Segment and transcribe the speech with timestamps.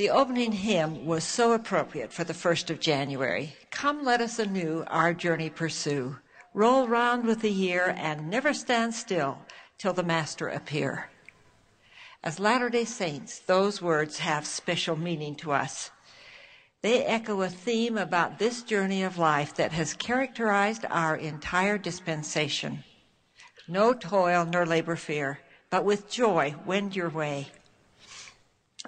[0.00, 3.52] The opening hymn was so appropriate for the 1st of January.
[3.70, 6.16] Come, let us anew our journey pursue.
[6.54, 9.36] Roll round with the year and never stand still
[9.76, 11.10] till the Master appear.
[12.24, 15.90] As Latter day Saints, those words have special meaning to us.
[16.80, 22.84] They echo a theme about this journey of life that has characterized our entire dispensation.
[23.68, 27.48] No toil nor labor fear, but with joy wend your way.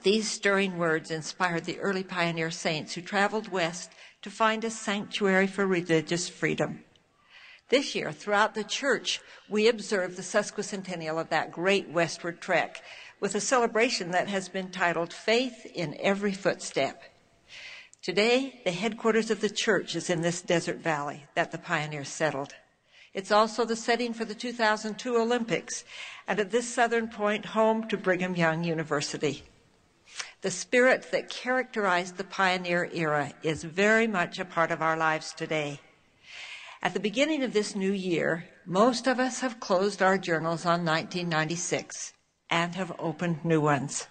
[0.03, 3.92] These stirring words inspired the early pioneer saints who traveled west
[4.23, 6.83] to find a sanctuary for religious freedom.
[7.69, 12.83] This year, throughout the church, we observe the sesquicentennial of that great westward trek
[13.20, 17.00] with a celebration that has been titled Faith in Every Footstep.
[18.03, 22.55] Today, the headquarters of the church is in this desert valley that the pioneers settled.
[23.14, 25.84] It's also the setting for the 2002 Olympics,
[26.27, 29.45] and at this southern point, home to Brigham Young University.
[30.42, 35.33] The spirit that characterized the pioneer era is very much a part of our lives
[35.33, 35.80] today.
[36.83, 40.84] At the beginning of this new year, most of us have closed our journals on
[40.84, 42.12] 1996
[42.50, 44.08] and have opened new ones.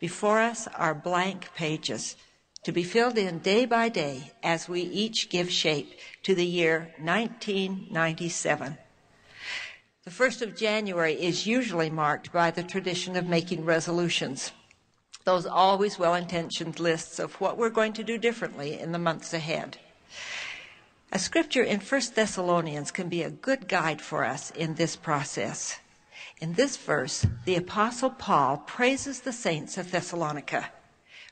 [0.00, 2.16] Before us are blank pages
[2.64, 6.92] to be filled in day by day as we each give shape to the year
[6.98, 8.76] 1997.
[10.02, 14.50] The 1st of January is usually marked by the tradition of making resolutions,
[15.24, 19.32] those always well intentioned lists of what we're going to do differently in the months
[19.32, 19.78] ahead.
[21.12, 25.78] A scripture in 1 Thessalonians can be a good guide for us in this process.
[26.40, 30.70] In this verse, the Apostle Paul praises the saints of Thessalonica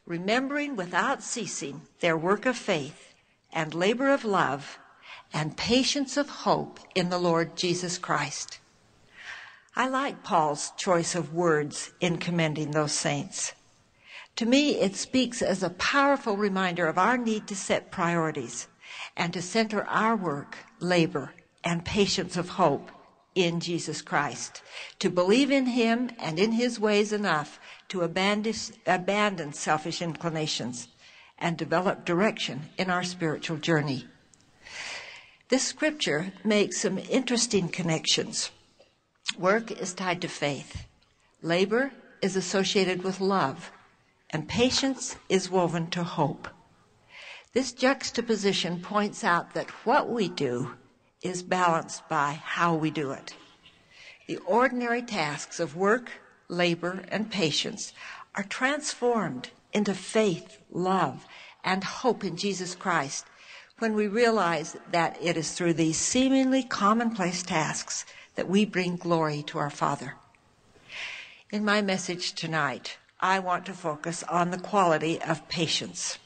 [0.09, 3.15] remembering without ceasing their work of faith
[3.53, 4.79] and labor of love
[5.35, 8.59] and patience of hope in the Lord Jesus Christ.
[9.77, 13.53] I like Paul's choice of words in commending those saints.
[14.39, 18.69] To me, it speaks as a powerful reminder of our need to set priorities
[19.17, 21.33] and to center our work, labor,
[21.65, 22.93] and patience of hope
[23.35, 24.63] in Jesus Christ,
[25.01, 28.55] to believe in Him and in His ways enough to abandon,
[28.87, 30.87] abandon selfish inclinations
[31.37, 34.07] and develop direction in our spiritual journey.
[35.49, 38.53] This scripture makes some interesting connections.
[39.37, 40.85] Work is tied to faith.
[41.43, 41.91] Labor
[42.23, 43.73] is associated with love.
[44.31, 46.49] And patience is woven to hope.
[47.55, 50.75] This juxtaposition points out that what we do
[51.23, 53.35] is balanced by how we do it.
[54.27, 56.11] The ordinary tasks of work,
[56.49, 57.93] labor, and patience
[58.35, 61.27] are transformed into faith, love,
[61.65, 63.27] and hope in Jesus Christ
[63.79, 69.43] when we realize that it is through these seemingly commonplace tasks that we bring glory
[69.45, 70.15] to our Father.
[71.51, 76.19] In my message tonight, I want to focus on the quality of patience.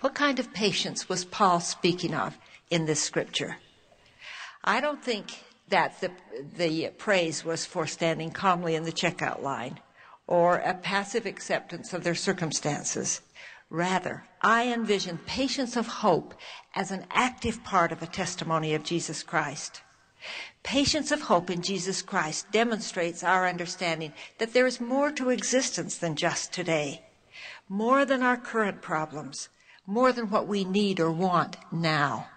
[0.00, 2.38] What kind of patience was Paul speaking of
[2.70, 3.58] in this scripture?
[4.62, 6.10] I don't think that the,
[6.56, 9.80] the praise was for standing calmly in the checkout line
[10.26, 13.20] or a passive acceptance of their circumstances.
[13.68, 16.34] Rather, I envision patience of hope
[16.74, 19.82] as an active part of a testimony of Jesus Christ.
[20.62, 25.96] Patience of hope in Jesus Christ demonstrates our understanding that there is more to existence
[25.96, 27.04] than just today,
[27.68, 29.48] more than our current problems,
[29.86, 32.28] more than what we need or want now.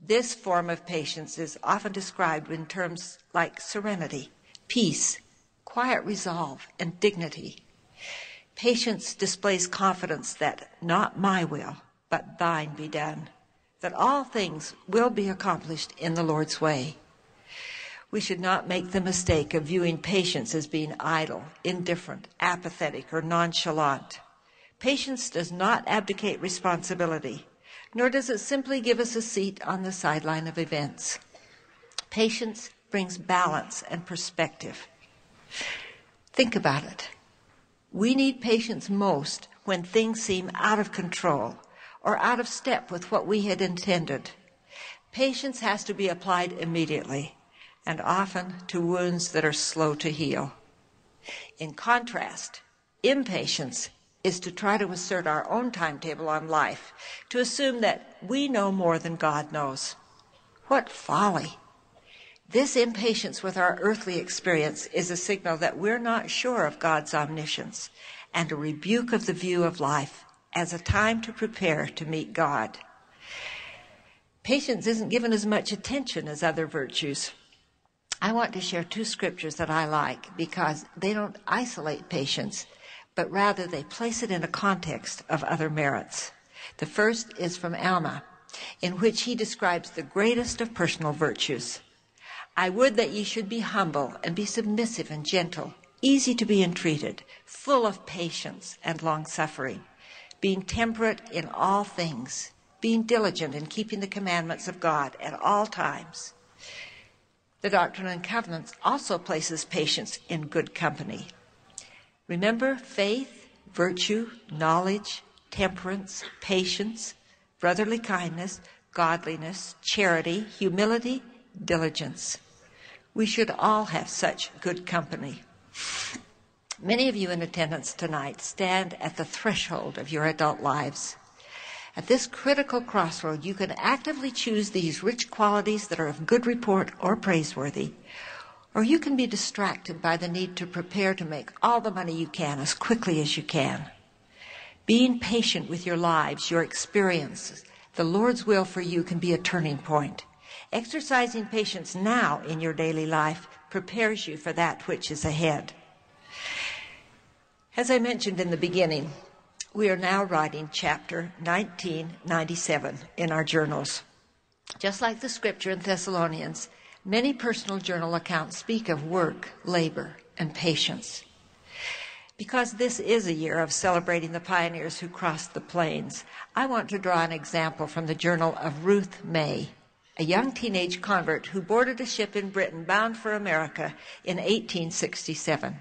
[0.00, 4.32] This form of patience is often described in terms like serenity,
[4.68, 5.18] peace,
[5.64, 7.64] quiet resolve, and dignity.
[8.54, 11.76] Patience displays confidence that not my will,
[12.10, 13.30] but thine be done,
[13.84, 16.96] that all things will be accomplished in the Lord's way.
[18.10, 23.20] We should not make the mistake of viewing patience as being idle, indifferent, apathetic, or
[23.20, 24.20] nonchalant.
[24.78, 27.44] Patience does not abdicate responsibility
[27.94, 31.18] nor does it simply give us a seat on the sideline of events.
[32.08, 34.88] Patience brings balance and perspective.
[36.32, 37.10] Think about it.
[37.92, 41.58] We need patience most when things seem out of control
[42.04, 44.30] or out of step with what we had intended.
[45.10, 47.36] Patience has to be applied immediately
[47.86, 50.52] and often to wounds that are slow to heal.
[51.58, 52.60] In contrast,
[53.02, 53.88] impatience
[54.22, 56.92] is to try to assert our own timetable on life,
[57.30, 59.96] to assume that we know more than God knows.
[60.68, 61.58] What folly!
[62.48, 67.14] This impatience with our earthly experience is a signal that we're not sure of God's
[67.14, 67.90] omniscience
[68.32, 70.23] and a rebuke of the view of life
[70.54, 72.78] as a time to prepare to meet God.
[74.42, 77.32] Patience isn't given as much attention as other virtues.
[78.20, 82.66] I want to share two scriptures that I like because they don't isolate patience,
[83.14, 86.32] but rather they place it in a context of other merits.
[86.78, 88.22] The first is from Alma,
[88.80, 91.80] in which he describes the greatest of personal virtues.
[92.56, 96.62] I would that ye should be humble and be submissive and gentle, easy to be
[96.62, 99.82] entreated, full of patience and long suffering,
[100.44, 102.50] being temperate in all things,
[102.82, 106.34] being diligent in keeping the commandments of God at all times.
[107.62, 111.28] The Doctrine and Covenants also places patience in good company.
[112.28, 117.14] Remember faith, virtue, knowledge, temperance, patience,
[117.58, 118.60] brotherly kindness,
[118.92, 121.22] godliness, charity, humility,
[121.64, 122.36] diligence.
[123.14, 125.40] We should all have such good company.
[126.86, 131.16] Many of you in attendance tonight stand at the threshold of your adult lives.
[131.96, 136.44] At this critical crossroad, you can actively choose these rich qualities that are of good
[136.44, 137.94] report or praiseworthy,
[138.74, 142.12] or you can be distracted by the need to prepare to make all the money
[142.12, 143.86] you can as quickly as you can.
[144.84, 147.64] Being patient with your lives, your experiences,
[147.94, 150.26] the Lord's will for you can be a turning point.
[150.70, 155.72] Exercising patience now in your daily life prepares you for that which is ahead.
[157.76, 159.10] As I mentioned in the beginning,
[159.72, 164.04] we are now writing chapter 1997 in our journals.
[164.78, 166.68] Just like the scripture in Thessalonians,
[167.04, 171.24] many personal journal accounts speak of work, labor, and patience.
[172.36, 176.24] Because this is a year of celebrating the pioneers who crossed the plains,
[176.54, 179.70] I want to draw an example from the journal of Ruth May,
[180.16, 185.76] a young teenage convert who boarded a ship in Britain bound for America in 1867.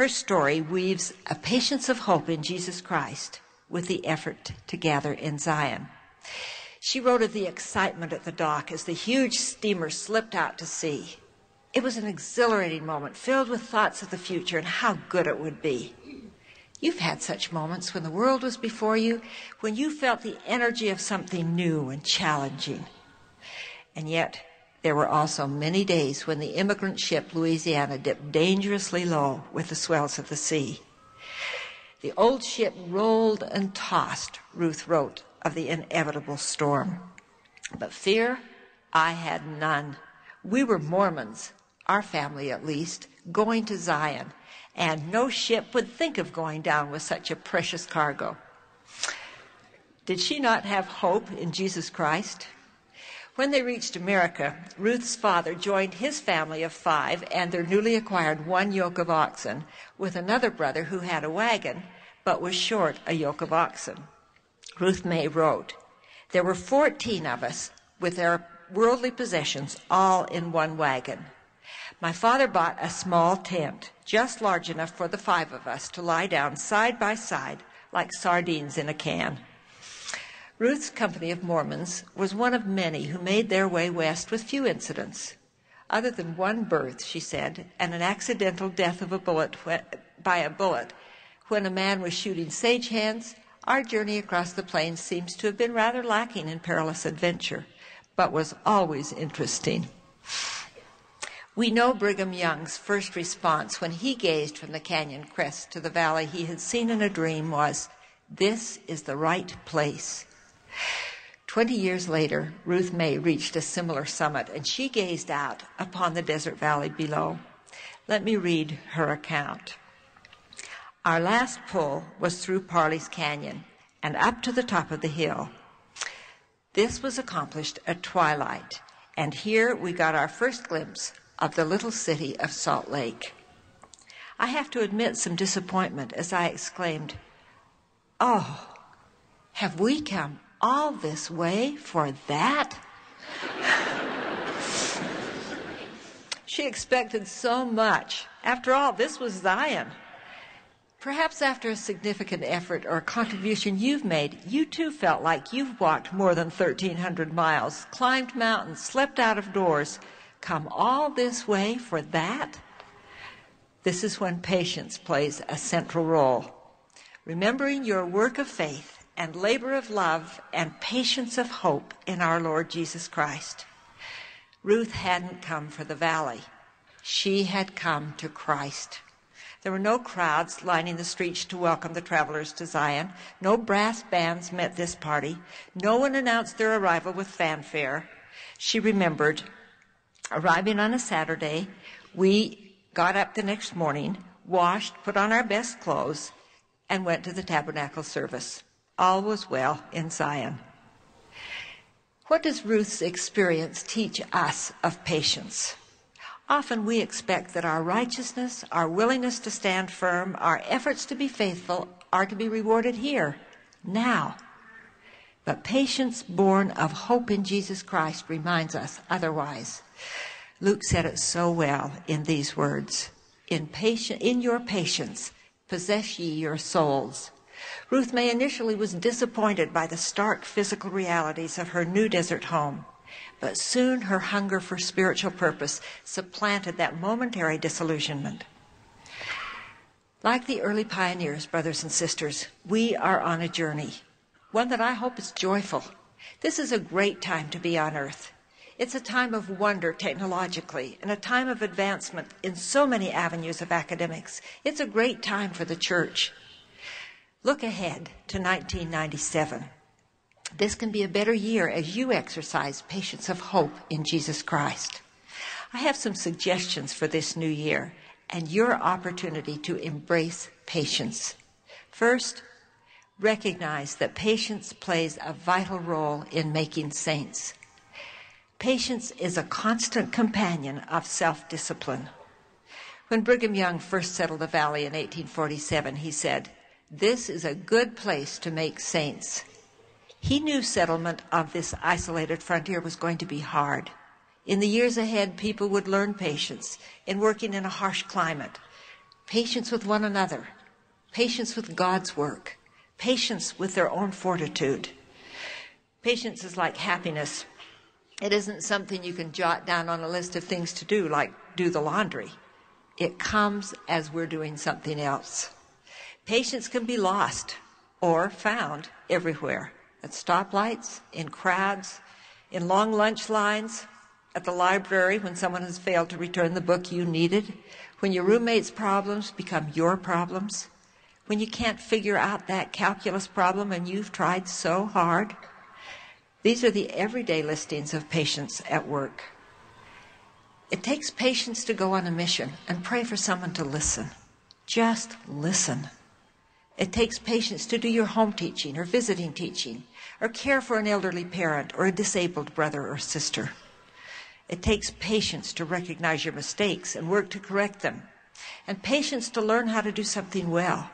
[0.00, 5.12] Her story weaves a patience of hope in Jesus Christ with the effort to gather
[5.12, 5.88] in Zion.
[6.80, 10.64] She wrote of the excitement at the dock as the huge steamer slipped out to
[10.64, 11.16] sea.
[11.74, 15.38] It was an exhilarating moment filled with thoughts of the future and how good it
[15.38, 15.94] would be.
[16.80, 19.20] You've had such moments when the world was before you,
[19.60, 22.86] when you felt the energy of something new and challenging.
[23.94, 24.40] And yet,
[24.82, 29.74] there were also many days when the immigrant ship Louisiana dipped dangerously low with the
[29.74, 30.80] swells of the sea.
[32.00, 37.00] The old ship rolled and tossed, Ruth wrote of the inevitable storm.
[37.78, 38.38] But fear
[38.92, 39.96] I had none.
[40.42, 41.52] We were Mormons,
[41.86, 44.32] our family at least, going to Zion,
[44.74, 48.36] and no ship would think of going down with such a precious cargo.
[50.06, 52.46] Did she not have hope in Jesus Christ?
[53.40, 58.46] When they reached America, Ruth's father joined his family of five and their newly acquired
[58.46, 59.64] one yoke of oxen
[59.96, 61.84] with another brother who had a wagon
[62.22, 64.08] but was short a yoke of oxen.
[64.78, 65.72] Ruth May wrote,
[66.32, 71.24] There were 14 of us with our worldly possessions all in one wagon.
[71.98, 76.02] My father bought a small tent, just large enough for the five of us to
[76.02, 79.38] lie down side by side like sardines in a can.
[80.60, 84.66] Ruth's company of Mormons was one of many who made their way west with few
[84.66, 85.36] incidents.
[85.88, 89.56] Other than one birth, she said, and an accidental death of a bullet
[90.22, 90.92] by a bullet
[91.48, 95.56] when a man was shooting sage hens, our journey across the plains seems to have
[95.56, 97.64] been rather lacking in perilous adventure,
[98.14, 99.88] but was always interesting.
[101.56, 105.88] We know Brigham Young's first response when he gazed from the canyon crest to the
[105.88, 107.88] valley he had seen in a dream was,
[108.28, 110.26] This is the right place.
[111.46, 116.22] Twenty years later, Ruth May reached a similar summit and she gazed out upon the
[116.22, 117.40] desert valley below.
[118.06, 119.76] Let me read her account.
[121.04, 123.64] Our last pull was through Parley's Canyon
[124.00, 125.50] and up to the top of the hill.
[126.74, 128.80] This was accomplished at twilight,
[129.16, 133.34] and here we got our first glimpse of the little city of Salt Lake.
[134.38, 137.14] I have to admit some disappointment as I exclaimed,
[138.20, 138.68] Oh,
[139.54, 142.78] have we come all this way for that?
[146.44, 148.26] she expected so much.
[148.44, 149.88] After all, this was Zion.
[151.00, 156.12] Perhaps after a significant effort or contribution you've made, you too felt like you've walked
[156.12, 159.98] more than 1,300 miles, climbed mountains, slept out of doors,
[160.42, 162.58] come all this way for that?
[163.82, 166.54] This is when patience plays a central role.
[167.24, 172.40] Remembering your work of faith and labor of love and patience of hope in our
[172.40, 173.66] Lord Jesus Christ.
[174.62, 176.40] Ruth hadn't come for the valley.
[177.02, 179.00] She had come to Christ.
[179.62, 183.12] There were no crowds lining the streets to welcome the travelers to Zion.
[183.40, 185.38] No brass bands met this party.
[185.74, 188.08] No one announced their arrival with fanfare.
[188.58, 189.42] She remembered
[190.30, 191.68] arriving on a Saturday.
[192.14, 196.32] We got up the next morning, washed, put on our best clothes,
[196.88, 198.62] and went to the tabernacle service.
[199.00, 200.58] All was well in Zion.
[202.26, 205.74] What does Ruth's experience teach us of patience?
[206.50, 211.28] Often we expect that our righteousness, our willingness to stand firm, our efforts to be
[211.28, 213.36] faithful are to be rewarded here,
[213.82, 214.36] now.
[215.46, 219.80] But patience born of hope in Jesus Christ reminds us otherwise.
[220.60, 223.08] Luke said it so well in these words.
[223.48, 225.32] In, patient, in your patience,
[225.68, 227.30] possess ye your souls.
[227.90, 232.84] Ruth May initially was disappointed by the stark physical realities of her new desert home,
[233.40, 238.44] but soon her hunger for spiritual purpose supplanted that momentary disillusionment.
[240.22, 243.94] Like the early pioneers, brothers and sisters, we are on a journey,
[244.52, 245.82] one that I hope is joyful.
[246.40, 248.30] This is a great time to be on earth.
[248.78, 253.60] It's a time of wonder technologically and a time of advancement in so many avenues
[253.60, 254.40] of academics.
[254.64, 256.32] It's a great time for the church.
[257.42, 259.64] Look ahead to 1997.
[260.58, 265.00] This can be a better year as you exercise patience of hope in Jesus Christ.
[265.72, 267.94] I have some suggestions for this new year
[268.28, 271.34] and your opportunity to embrace patience.
[271.90, 272.42] First,
[273.18, 277.54] recognize that patience plays a vital role in making saints.
[278.58, 282.10] Patience is a constant companion of self discipline.
[283.08, 286.50] When Brigham Young first settled the valley in 1847, he said,
[286.92, 289.44] This is a good place to make saints.
[290.18, 293.92] He knew settlement of this isolated frontier was going to be hard.
[294.44, 298.58] In the years ahead, people would learn patience in working in a harsh climate,
[299.28, 300.48] patience with one another,
[301.12, 302.58] patience with God's work,
[302.98, 304.88] patience with their own fortitude.
[306.02, 307.44] Patience is like happiness.
[308.20, 311.32] It isn't something you can jot down on a list of things to do, like
[311.54, 312.32] do the laundry.
[312.98, 315.50] It comes as we're doing something else.
[316.30, 317.56] Patience can be lost
[318.00, 319.72] or found everywhere
[320.04, 321.98] at stoplights, in crowds,
[322.52, 323.88] in long lunch lines,
[324.36, 327.52] at the library when someone has failed to return the book you needed,
[327.98, 330.68] when your roommate's problems become your problems,
[331.26, 335.34] when you can't figure out that calculus problem and you've tried so hard.
[336.44, 339.24] These are the everyday listings of patience at work.
[340.70, 344.10] It takes patience to go on a mission and pray for someone to listen.
[344.64, 345.90] Just listen.
[346.78, 349.84] It takes patience to do your home teaching or visiting teaching
[350.20, 353.52] or care for an elderly parent or a disabled brother or sister.
[354.48, 358.02] It takes patience to recognize your mistakes and work to correct them,
[358.66, 360.90] and patience to learn how to do something well.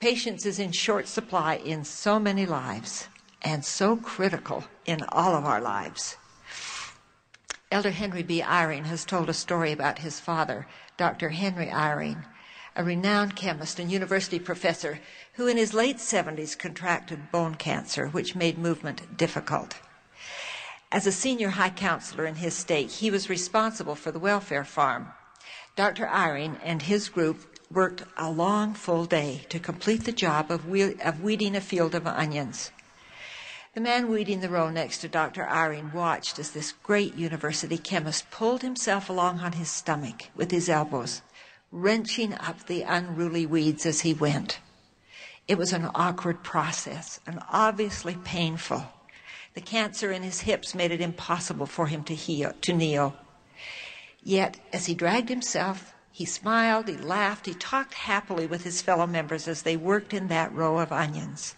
[0.00, 3.08] Patience is in short supply in so many lives
[3.42, 6.16] and so critical in all of our lives.
[7.72, 8.42] Elder Henry B.
[8.42, 11.28] Eyring has told a story about his father, Dr.
[11.28, 12.24] Henry Eyring,
[12.76, 15.00] a renowned chemist and university professor
[15.34, 19.76] who in his late 70s contracted bone cancer, which made movement difficult.
[20.92, 25.08] As a senior high counselor in his state, he was responsible for the welfare farm.
[25.76, 26.06] Dr.
[26.06, 31.00] Eyring and his group worked a long, full day to complete the job of, we-
[31.00, 32.72] of weeding a field of onions.
[33.72, 35.46] The man weeding the row next to Dr.
[35.46, 40.68] Eyring watched as this great university chemist pulled himself along on his stomach with his
[40.68, 41.22] elbows,
[41.72, 44.58] wrenching up the unruly weeds as he went.
[45.46, 48.84] It was an awkward process and obviously painful.
[49.54, 53.16] The cancer in his hips made it impossible for him to, heal, to kneel.
[54.22, 59.06] Yet, as he dragged himself, he smiled, he laughed, he talked happily with his fellow
[59.06, 61.56] members as they worked in that row of onions.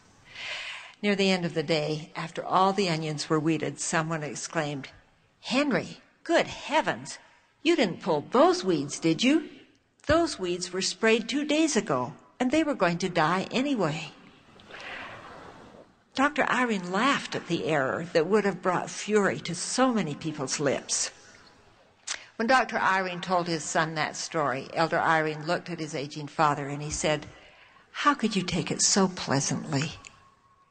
[1.02, 4.88] Near the end of the day, after all the onions were weeded, someone exclaimed,
[5.40, 7.18] Henry, good heavens,
[7.62, 9.48] you didn't pull those weeds, did you?
[10.06, 14.10] Those weeds were sprayed two days ago, and they were going to die anyway.
[16.14, 16.42] Dr.
[16.44, 21.10] Eyring laughed at the error that would have brought fury to so many people's lips.
[22.36, 22.76] When Dr.
[22.76, 26.90] Eyring told his son that story, Elder Eyring looked at his aging father and he
[26.90, 27.26] said,
[27.92, 29.92] How could you take it so pleasantly?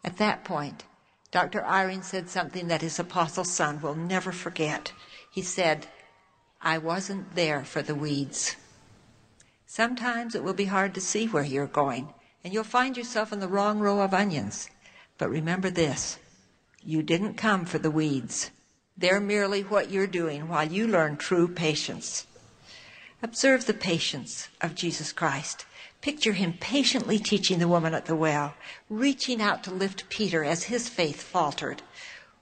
[0.04, 0.84] At that point,
[1.32, 1.62] Dr.
[1.62, 4.92] Eyring said something that his apostle son will never forget.
[5.32, 5.88] He said,
[6.62, 8.58] I wasn't there for the weeds.
[9.74, 12.14] Sometimes it will be hard to see where you're going,
[12.44, 14.70] and you'll find yourself in the wrong row of onions.
[15.18, 16.20] But remember this
[16.84, 18.52] you didn't come for the weeds.
[18.98, 22.28] They're merely what you're doing while you learn true patience.
[23.24, 25.66] Observe the patience of Jesus Christ.
[26.02, 28.56] Picture him patiently teaching the woman at the well,
[28.90, 31.82] reaching out to lift Peter as his faith faltered,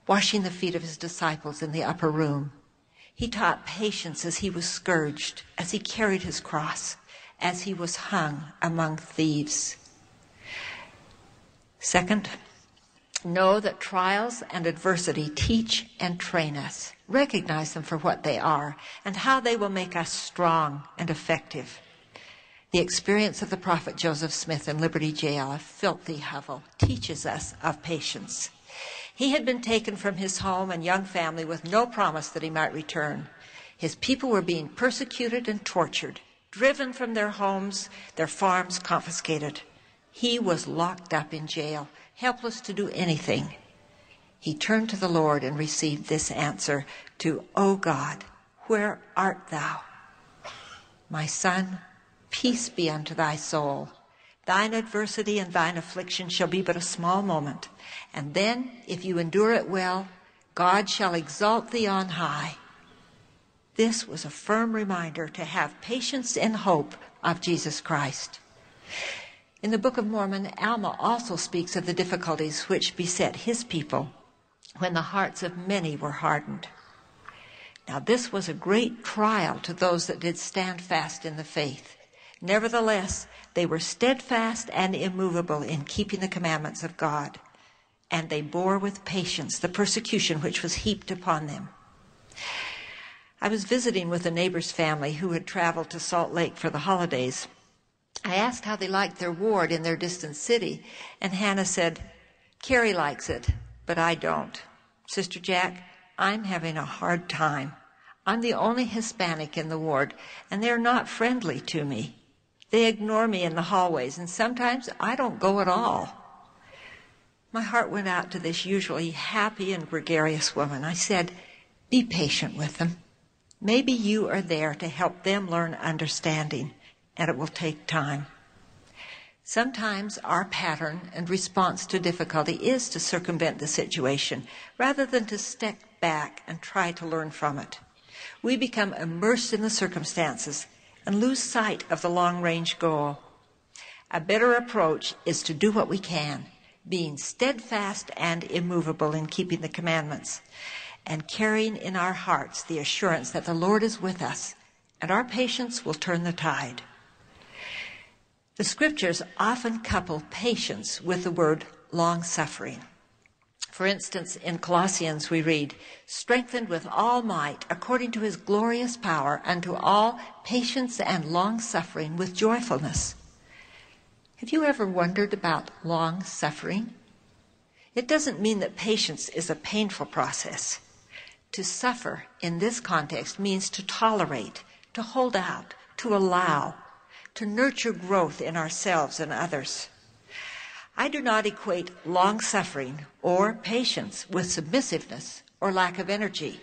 [0.08, 2.50] washing the feet of his disciples in the upper room.
[3.14, 6.96] He taught patience as he was scourged, as he carried his cross,
[7.40, 9.76] as he was hung among thieves.
[11.78, 12.28] Second,
[13.24, 16.92] know that trials and adversity teach and train us.
[17.08, 21.80] Recognize them for what they are and how they will make us strong and effective.
[22.72, 27.54] The experience of the prophet Joseph Smith in Liberty Jail, a filthy hovel, teaches us
[27.62, 28.50] of patience.
[29.12, 32.50] He had been taken from his home and young family with no promise that he
[32.50, 33.28] might return.
[33.76, 36.20] His people were being persecuted and tortured,
[36.50, 39.60] driven from their homes, their farms confiscated.
[40.10, 43.54] He was locked up in jail, helpless to do anything.
[44.38, 46.86] He turned to the Lord and received this answer
[47.18, 48.24] to, O God,
[48.66, 49.80] where art thou?
[51.08, 51.78] My son,
[52.30, 53.90] peace be unto thy soul.
[54.46, 57.68] Thine adversity and thine affliction shall be but a small moment.
[58.14, 60.08] And then, if you endure it well,
[60.54, 62.56] God shall exalt thee on high.
[63.80, 66.94] This was a firm reminder to have patience and hope
[67.24, 68.38] of Jesus Christ.
[69.62, 74.12] In the Book of Mormon, Alma also speaks of the difficulties which beset his people
[74.80, 76.68] when the hearts of many were hardened.
[77.88, 81.96] Now, this was a great trial to those that did stand fast in the faith.
[82.42, 87.40] Nevertheless, they were steadfast and immovable in keeping the commandments of God,
[88.10, 91.70] and they bore with patience the persecution which was heaped upon them.
[93.42, 96.80] I was visiting with a neighbor's family who had traveled to Salt Lake for the
[96.80, 97.48] holidays.
[98.22, 100.84] I asked how they liked their ward in their distant city,
[101.22, 102.00] and Hannah said,
[102.62, 103.48] Carrie likes it,
[103.86, 104.60] but I don't.
[105.08, 105.82] Sister Jack,
[106.18, 107.72] I'm having a hard time.
[108.26, 110.12] I'm the only Hispanic in the ward,
[110.50, 112.16] and they're not friendly to me.
[112.70, 116.14] They ignore me in the hallways, and sometimes I don't go at all.
[117.52, 120.84] My heart went out to this usually happy and gregarious woman.
[120.84, 121.32] I said,
[121.88, 122.98] Be patient with them.
[123.62, 126.72] Maybe you are there to help them learn understanding,
[127.16, 128.26] and it will take time.
[129.44, 134.46] Sometimes our pattern and response to difficulty is to circumvent the situation
[134.78, 137.80] rather than to step back and try to learn from it.
[138.42, 140.66] We become immersed in the circumstances
[141.04, 143.18] and lose sight of the long range goal.
[144.10, 146.46] A better approach is to do what we can,
[146.88, 150.40] being steadfast and immovable in keeping the commandments,
[151.06, 154.54] and carrying in our hearts the assurance that the Lord is with us,
[155.00, 156.82] and our patience will turn the tide.
[158.56, 162.80] The scriptures often couple patience with the word long suffering.
[163.70, 169.40] For instance, in Colossians we read, strengthened with all might according to his glorious power
[169.44, 173.14] unto all patience and long suffering with joyfulness.
[174.36, 176.92] Have you ever wondered about long suffering?
[177.94, 180.80] It doesn't mean that patience is a painful process.
[181.52, 184.62] To suffer in this context means to tolerate,
[184.94, 186.74] to hold out, to allow,
[187.34, 189.88] to nurture growth in ourselves and others.
[190.96, 196.60] I do not equate long suffering or patience with submissiveness or lack of energy.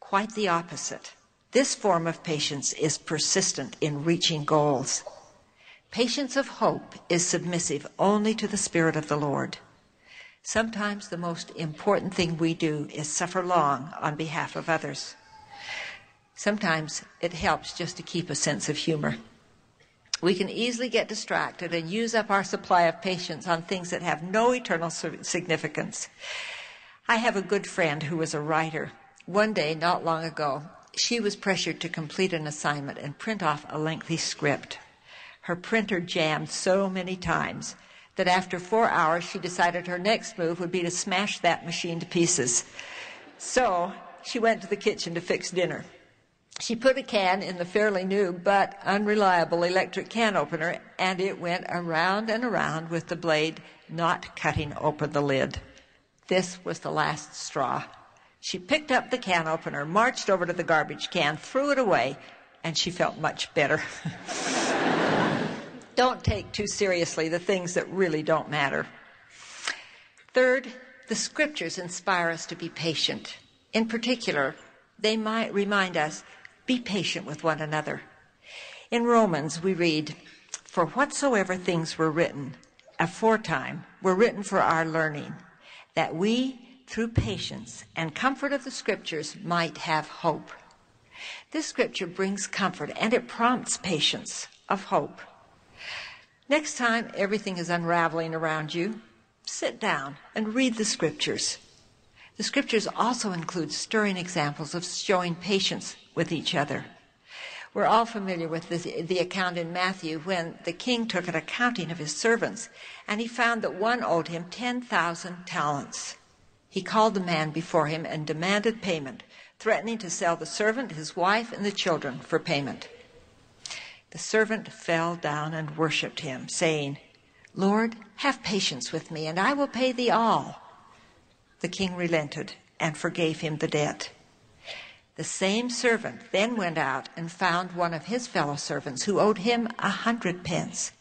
[0.00, 1.14] Quite the opposite.
[1.52, 5.04] This form of patience is persistent in reaching goals.
[5.90, 9.56] Patience of hope is submissive only to the Spirit of the Lord.
[10.46, 15.16] Sometimes the most important thing we do is suffer long on behalf of others.
[16.34, 19.16] Sometimes it helps just to keep a sense of humor
[20.22, 24.02] we can easily get distracted and use up our supply of patience on things that
[24.02, 26.08] have no eternal significance.
[27.06, 28.92] I have a good friend who was a writer.
[29.26, 30.62] One day, not long ago,
[30.96, 34.78] she was pressured to complete an assignment and print off a lengthy script.
[35.42, 37.76] Her printer jammed so many times
[38.16, 42.00] that after four hours she decided her next move would be to smash that machine
[42.00, 42.64] to pieces.
[43.38, 45.84] So she went to the kitchen to fix dinner.
[46.58, 51.38] She put a can in the fairly new but unreliable electric can opener, and it
[51.38, 55.58] went around and around with the blade not cutting open the lid.
[56.28, 57.84] This was the last straw.
[58.40, 62.16] She picked up the can opener, marched over to the garbage can, threw it away,
[62.64, 63.82] and she felt much better.
[65.96, 68.86] don't take too seriously the things that really don't matter.
[70.32, 70.68] Third,
[71.08, 73.38] the scriptures inspire us to be patient.
[73.72, 74.54] In particular,
[74.98, 76.22] they might remind us
[76.66, 78.02] be patient with one another.
[78.90, 80.14] In Romans, we read,
[80.64, 82.56] For whatsoever things were written
[82.98, 85.34] aforetime were written for our learning,
[85.94, 90.50] that we, through patience and comfort of the scriptures, might have hope.
[91.50, 95.20] This scripture brings comfort and it prompts patience of hope.
[96.48, 99.00] Next time everything is unraveling around you,
[99.44, 101.58] sit down and read the scriptures.
[102.36, 106.84] The scriptures also include stirring examples of showing patience with each other.
[107.74, 111.90] We're all familiar with the, the, account in Matthew when the king took an accounting
[111.90, 112.68] of his servants
[113.08, 116.16] and he found that one owed him 10,000 talents.
[116.70, 119.24] He called the man before him and demanded payment,
[119.58, 122.88] threatening to sell the servant, his wife, and the children for payment.
[124.10, 126.98] The servant fell down and worshipped him, saying,
[127.54, 130.62] Lord, have patience with me, and I will pay thee all.
[131.60, 134.10] The king relented and forgave him the debt.
[135.16, 139.38] The same servant then went out and found one of his fellow servants who owed
[139.38, 140.92] him a hundred pence.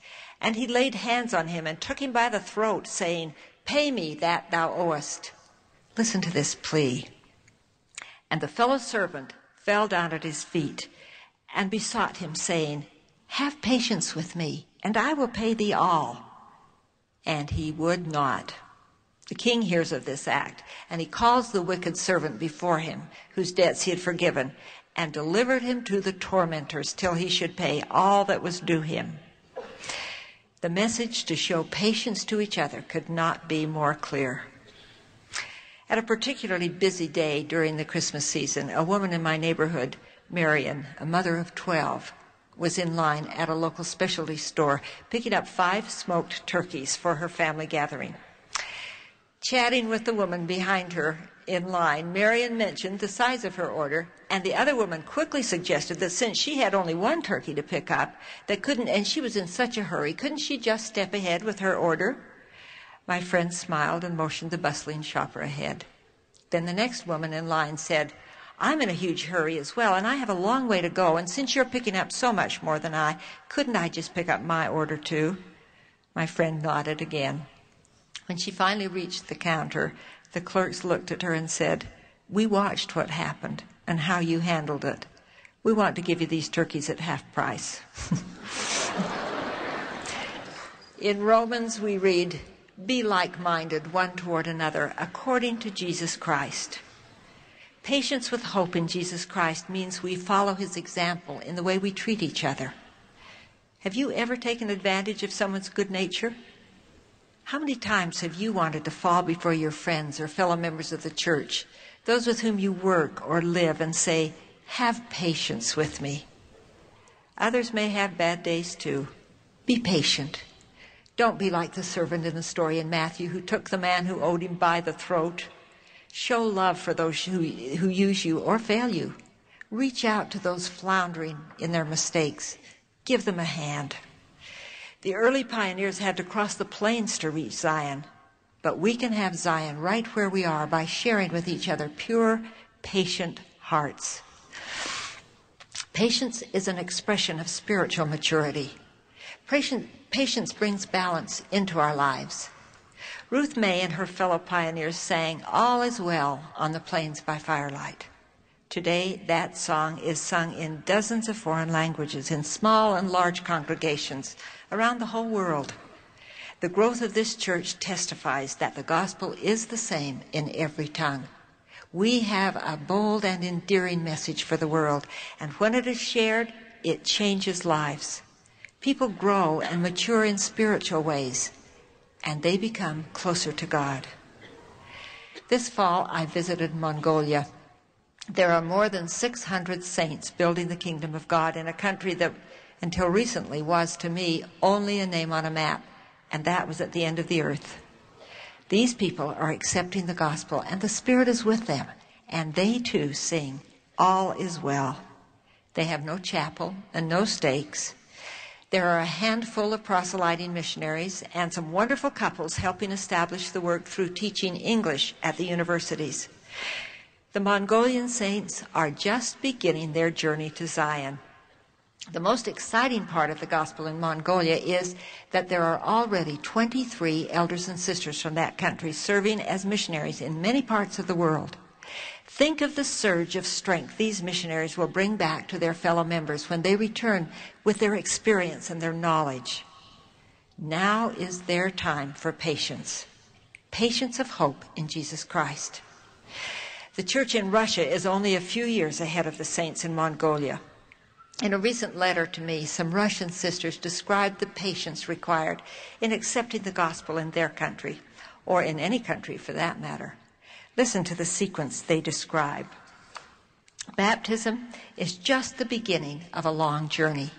[0.42, 4.16] And he laid hands on him and took him by the throat, saying, Pay me
[4.16, 5.32] that thou owest.
[5.98, 7.10] Listen to this plea.
[8.30, 10.88] And the fellow servant fell down at his feet
[11.54, 12.86] and besought him, saying,
[13.36, 16.24] Have patience with me, and I will pay thee all.
[17.26, 18.54] And he would not.
[19.28, 23.52] The king hears of this act, and he calls the wicked servant before him, whose
[23.52, 24.54] debts he had forgiven,
[24.96, 29.20] and delivered him to the tormentors till he should pay all that was due him.
[30.62, 34.46] The message to show patience to each other could not be more clear.
[35.90, 39.98] At a particularly busy day during the Christmas season, a woman in my neighborhood,
[40.30, 42.14] Marion, a mother of 12,
[42.58, 47.30] was in line at a local specialty store picking up five smoked turkeys for her
[47.30, 48.16] family gathering.
[49.42, 54.08] Chatting with the woman behind her in line, Marion mentioned the size of her order,
[54.30, 57.92] and the other woman quickly suggested that since she had only one turkey to pick
[57.92, 58.16] up,
[58.48, 61.60] that couldn't, and she was in such a hurry, couldn't she just step ahead with
[61.60, 62.18] her order?
[63.08, 65.86] My friend smiled and motioned the bustling shopper ahead.
[66.50, 68.14] Then the next woman in line said,
[68.58, 71.18] I'm in a huge hurry as well, and I have a long way to go,
[71.18, 73.18] and since you're picking up so much more than I,
[73.50, 75.38] couldn't I just pick up my order too?
[76.16, 77.46] My friend nodded again.
[78.28, 79.94] When she finally reached the counter,
[80.32, 81.88] the clerks looked at her and said,
[82.30, 85.06] We watched what happened and how you handled it.
[85.62, 87.82] We want to give you these turkeys at half price.
[91.00, 92.40] In Romans, we read,
[92.86, 96.80] Be like minded one toward another, according to Jesus Christ.
[97.86, 101.92] Patience with hope in Jesus Christ means we follow his example in the way we
[101.92, 102.74] treat each other.
[103.82, 106.34] Have you ever taken advantage of someone's good nature?
[107.44, 111.04] How many times have you wanted to fall before your friends or fellow members of
[111.04, 111.68] the church,
[112.06, 114.34] those with whom you work or live, and say,
[114.66, 116.26] Have patience with me?
[117.38, 119.10] Others may have bad days too.
[119.68, 120.42] Be patient.
[121.18, 124.24] Don't be like the servant in the story in Matthew who took the man who
[124.24, 125.50] owed him by the throat.
[126.18, 129.16] Show love for those who, who use you or fail you.
[129.70, 132.58] Reach out to those floundering in their mistakes.
[133.04, 133.98] Give them a hand.
[135.02, 138.06] The early pioneers had to cross the plains to reach Zion,
[138.62, 142.42] but we can have Zion right where we are by sharing with each other pure,
[142.82, 144.22] patient hearts.
[145.92, 148.72] Patience is an expression of spiritual maturity.
[149.48, 152.50] Patience brings balance into our lives.
[153.32, 158.06] Ruth May and her fellow pioneers sang All is Well on the Plains by Firelight.
[158.70, 164.36] Today, that song is sung in dozens of foreign languages in small and large congregations
[164.72, 165.74] around the whole world.
[166.60, 171.24] The growth of this church testifies that the gospel is the same in every tongue.
[171.92, 175.08] We have a bold and endearing message for the world,
[175.40, 178.22] and when it is shared, it changes lives.
[178.82, 181.50] People grow and mature in spiritual ways,
[182.26, 184.08] and they become closer to God.
[185.48, 187.48] This fall, I visited Mongolia.
[188.28, 192.34] There are more than 600 saints building the kingdom of God in a country that
[192.82, 195.86] until recently was to me only a name on a map,
[196.32, 197.78] and that was at the end of the earth.
[198.70, 201.86] These people are accepting the gospel, and the Spirit is with them,
[202.28, 203.62] and they too sing,
[204.00, 204.98] All is well.
[205.76, 207.94] They have no chapel and no stakes.
[208.76, 213.86] There are a handful of proselyting missionaries and some wonderful couples helping establish the work
[213.86, 216.28] through teaching English at the universities.
[217.32, 221.20] The Mongolian saints are just beginning their journey to Zion.
[222.12, 224.94] The most exciting part of the gospel in Mongolia is
[225.32, 230.42] that there are already 23 elders and sisters from that country serving as missionaries in
[230.42, 231.56] many parts of the world.
[232.28, 236.50] Think of the surge of strength these missionaries will bring back to their fellow members
[236.50, 237.30] when they return
[237.64, 239.64] with their experience and their knowledge.
[240.58, 243.06] Now is their time for patience.
[243.72, 245.82] Patience of hope in Jesus Christ.
[246.96, 250.62] The church in Russia is only a few years ahead of the saints in Mongolia.
[251.44, 255.62] In a recent letter to me, some Russian sisters described the patience required
[256.00, 258.00] in accepting the gospel in their country,
[258.46, 260.16] or in any country for that matter.
[260.78, 262.68] Listen to the sequence they describe.
[263.96, 267.32] Baptism is just the beginning of a long journey.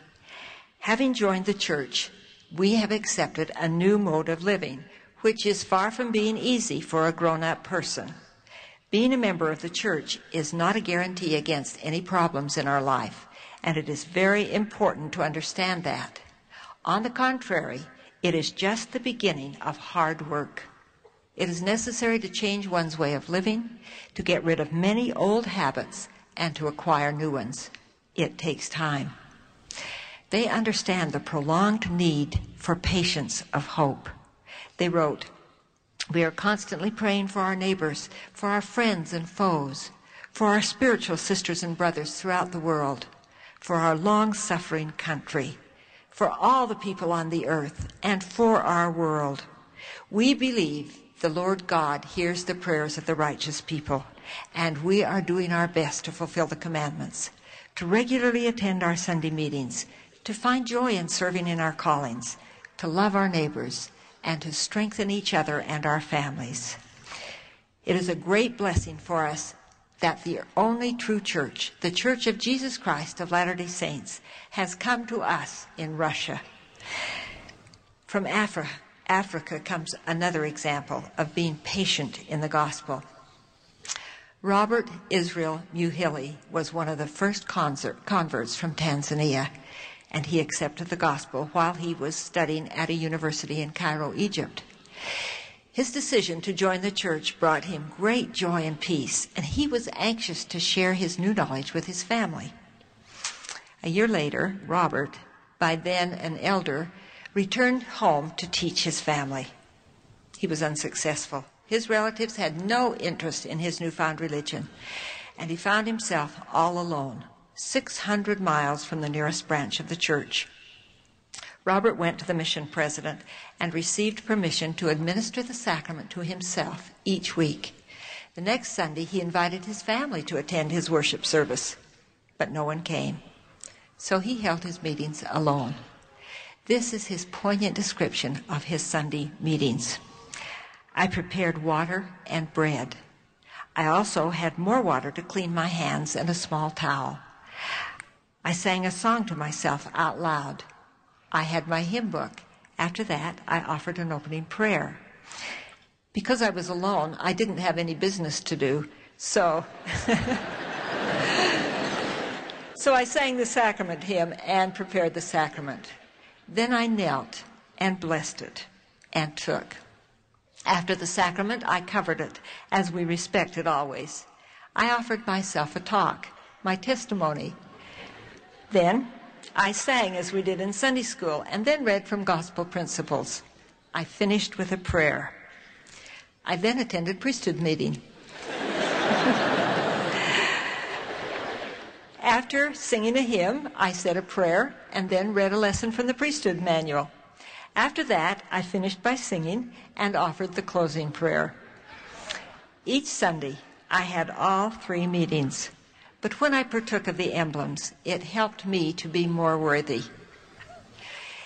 [0.79, 2.11] Having joined the church,
[2.55, 4.85] we have accepted a new mode of living,
[5.21, 8.15] which is far from being easy for a grown up person.
[8.91, 12.81] Being a member of the church is not a guarantee against any problems in our
[12.81, 13.27] life,
[13.63, 16.21] and it is very important to understand that.
[16.87, 17.83] On the contrary,
[18.23, 20.63] it is just the beginning of hard work.
[21.37, 23.69] It is necessary to change one's way of living,
[24.15, 27.71] to get rid of many old habits, and to acquire new ones.
[28.15, 29.13] It takes time.
[30.31, 34.09] They understand the prolonged need for patience of hope.
[34.79, 35.27] They wrote,
[36.11, 39.91] We are constantly praying for our neighbors, for our friends and foes,
[40.33, 43.07] for our spiritual sisters and brothers throughout the world,
[43.61, 45.59] for our long suffering country,
[46.11, 49.45] for all the people on the earth, and for our world.
[50.11, 54.05] We believe the Lord God hears the prayers of the righteous people,
[54.55, 57.31] and we are doing our best to fulfill the commandments,
[57.77, 59.87] to regularly attend our Sunday meetings,
[60.25, 62.37] to find joy in serving in our callings,
[62.77, 63.91] to love our neighbors,
[64.23, 66.77] and to strengthen each other and our families.
[67.85, 69.55] It is a great blessing for us
[70.01, 74.75] that the only true church, the Church of Jesus Christ of Latter day Saints, has
[74.75, 76.43] come to us in Russia.
[78.07, 78.69] From Africa,
[79.09, 83.03] Africa comes another example of being patient in the gospel.
[84.43, 89.49] Robert Israel Muhili was one of the first converts from Tanzania
[90.11, 94.63] and he accepted the gospel while he was studying at a university in Cairo, Egypt.
[95.73, 99.91] His decision to join the church brought him great joy and peace, and he was
[99.93, 102.55] anxious to share his new knowledge with his family.
[103.83, 105.19] A year later, Robert,
[105.59, 106.91] by then an elder,
[107.37, 109.47] returned home to teach his family.
[110.39, 111.45] He was unsuccessful.
[111.67, 114.71] His relatives had no interest in his newfound religion,
[115.37, 120.49] and he found himself all alone 600 miles from the nearest branch of the church.
[121.67, 123.21] Robert went to the mission president
[123.61, 127.75] and received permission to administer the sacrament to himself each week.
[128.35, 131.77] The next Sunday, he invited his family to attend his worship service,
[132.39, 133.21] but no one came.
[133.99, 135.75] So he held his meetings alone.
[136.67, 140.01] This is his poignant description of his Sunday meetings.
[140.97, 142.97] I prepared water and bread.
[143.77, 147.21] I also had more water to clean my hands and a small towel.
[148.45, 150.65] I sang a song to myself out loud.
[151.31, 152.43] I had my hymn book.
[152.81, 154.99] After that, I offered an opening prayer.
[156.13, 159.65] Because I was alone, I didn't have any business to do, so.
[162.75, 165.93] so I sang the sacrament hymn and prepared the sacrament.
[166.49, 167.45] Then I knelt
[167.79, 168.67] and blessed it
[169.13, 169.77] and took.
[170.65, 172.41] After the sacrament, I covered it,
[172.73, 174.27] as we respect it always.
[174.75, 176.29] I offered myself a talk,
[176.63, 177.55] my testimony
[178.71, 179.11] then
[179.55, 183.43] I sang as we did in Sunday school and then read from gospel principles.
[183.95, 185.33] I finished with a prayer.
[186.45, 188.03] I then attended priesthood meeting.
[192.27, 196.13] After singing a hymn, I said a prayer and then read a lesson from the
[196.13, 197.09] priesthood manual.
[197.77, 201.55] After that, I finished by singing and offered the closing prayer.
[202.85, 203.59] Each Sunday,
[203.89, 205.71] I had all three meetings.
[206.21, 210.03] But when I partook of the emblems, it helped me to be more worthy.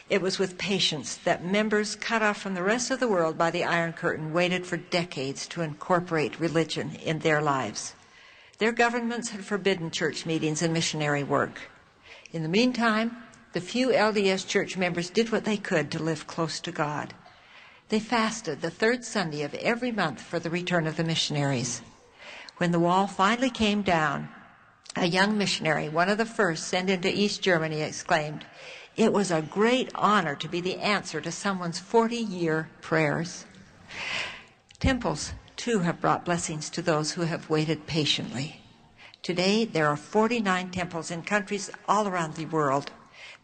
[0.09, 3.51] It was with patience that members cut off from the rest of the world by
[3.51, 7.95] the Iron Curtain waited for decades to incorporate religion in their lives.
[8.61, 11.71] Their governments had forbidden church meetings and missionary work.
[12.31, 13.17] In the meantime,
[13.55, 17.15] the few LDS church members did what they could to live close to God.
[17.89, 21.81] They fasted the third Sunday of every month for the return of the missionaries.
[22.59, 24.29] When the wall finally came down,
[24.95, 28.45] a young missionary, one of the first sent into East Germany, exclaimed,
[28.95, 33.47] It was a great honor to be the answer to someone's 40 year prayers.
[34.81, 38.63] Temples, too, have brought blessings to those who have waited patiently.
[39.23, 42.91] Today, there are 49 temples in countries all around the world.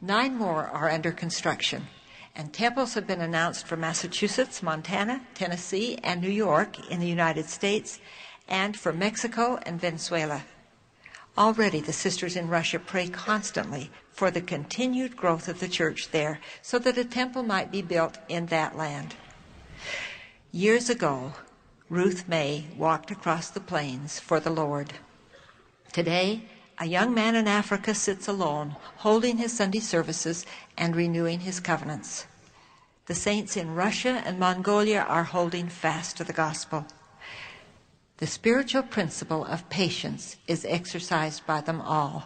[0.01, 1.89] Nine more are under construction,
[2.35, 7.51] and temples have been announced for Massachusetts, Montana, Tennessee, and New York in the United
[7.51, 8.01] States,
[8.49, 10.43] and for Mexico and Venezuela.
[11.37, 16.41] Already the sisters in Russia pray constantly for the continued growth of the church there
[16.63, 19.15] so that a temple might be built in that land.
[20.51, 21.35] Years ago,
[21.89, 24.95] Ruth May walked across the plains for the Lord.
[25.93, 26.43] Today,
[26.79, 30.45] a young man in Africa sits alone, holding his Sunday services
[30.77, 32.27] and renewing his covenants.
[33.07, 36.87] The saints in Russia and Mongolia are holding fast to the gospel.
[38.17, 42.25] The spiritual principle of patience is exercised by them all.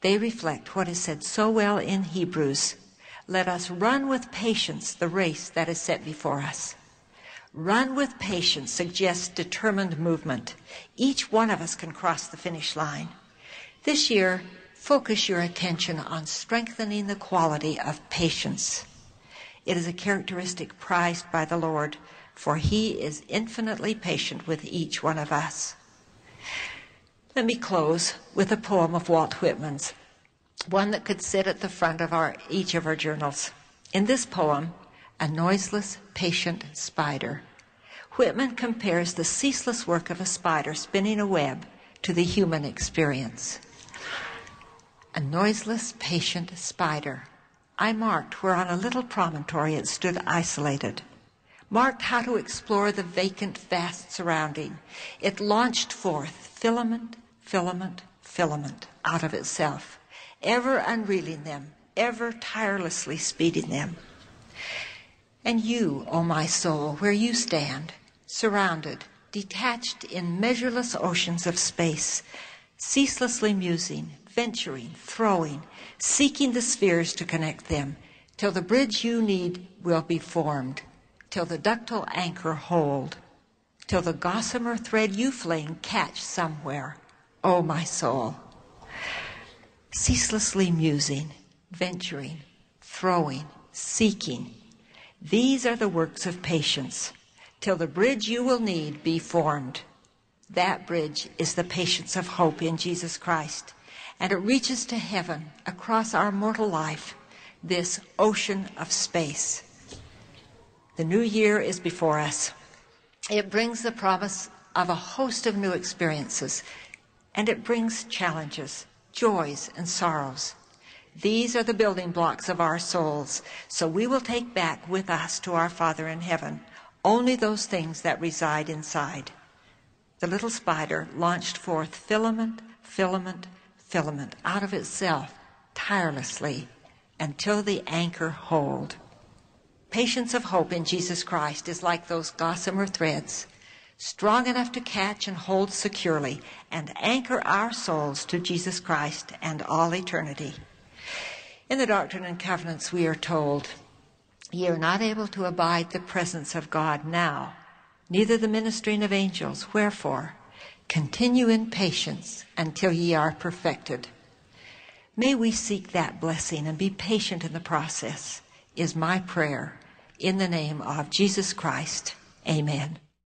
[0.00, 2.74] They reflect what is said so well in Hebrews.
[3.28, 6.74] Let us run with patience the race that is set before us.
[7.56, 10.56] Run with patience suggests determined movement.
[10.96, 13.10] Each one of us can cross the finish line.
[13.84, 14.42] This year,
[14.74, 18.84] focus your attention on strengthening the quality of patience.
[19.64, 21.96] It is a characteristic prized by the Lord,
[22.34, 25.76] for he is infinitely patient with each one of us.
[27.36, 29.94] Let me close with a poem of Walt Whitman's,
[30.68, 33.52] one that could sit at the front of our, each of our journals.
[33.92, 34.74] In this poem,
[35.24, 37.40] A Noiseless, Patient Spider,
[38.16, 41.64] Whitman compares the ceaseless work of a spider spinning a web
[42.02, 43.58] to the human experience.
[45.14, 47.22] A noiseless, patient spider.
[47.78, 51.00] I marked where on a little promontory it stood isolated
[51.70, 54.76] marked how to explore the vacant, vast surrounding.
[55.22, 59.98] It launched forth filament, filament, filament out of itself,
[60.42, 63.96] ever unreeling them, ever tirelessly speeding them.
[65.44, 67.92] And you, O my soul, where you stand,
[68.26, 72.22] surrounded, detached in measureless oceans of space,
[72.76, 75.62] ceaselessly musing, venturing, throwing,
[75.98, 77.96] seeking the spheres to connect them,
[78.36, 80.82] till the bridge you need will be formed
[81.34, 83.16] till the ductile anchor hold,
[83.88, 86.96] till the gossamer thread you fling catch somewhere,
[87.42, 88.36] O my soul.
[89.90, 91.32] Ceaselessly musing,
[91.72, 92.38] venturing,
[92.80, 94.54] throwing, seeking,
[95.24, 97.14] these are the works of patience,
[97.60, 99.80] till the bridge you will need be formed.
[100.50, 103.72] That bridge is the patience of hope in Jesus Christ,
[104.20, 107.14] and it reaches to heaven across our mortal life,
[107.62, 109.62] this ocean of space.
[110.96, 112.52] The new year is before us.
[113.30, 116.62] It brings the promise of a host of new experiences,
[117.34, 120.54] and it brings challenges, joys, and sorrows.
[121.20, 125.38] These are the building blocks of our souls, so we will take back with us
[125.40, 126.60] to our Father in heaven
[127.04, 129.30] only those things that reside inside.
[130.20, 133.46] The little spider launched forth filament, filament,
[133.76, 135.34] filament out of itself
[135.74, 136.68] tirelessly
[137.20, 138.96] until the anchor hold.
[139.90, 143.46] Patience of hope in Jesus Christ is like those gossamer threads,
[143.98, 149.62] strong enough to catch and hold securely and anchor our souls to Jesus Christ and
[149.62, 150.54] all eternity.
[151.70, 153.68] In the Doctrine and Covenants, we are told,
[154.50, 157.54] Ye are not able to abide the presence of God now,
[158.10, 159.72] neither the ministering of angels.
[159.72, 160.34] Wherefore,
[160.88, 164.08] continue in patience until ye are perfected.
[165.16, 168.42] May we seek that blessing and be patient in the process,
[168.76, 169.78] is my prayer
[170.18, 172.14] in the name of Jesus Christ.
[172.46, 172.98] Amen.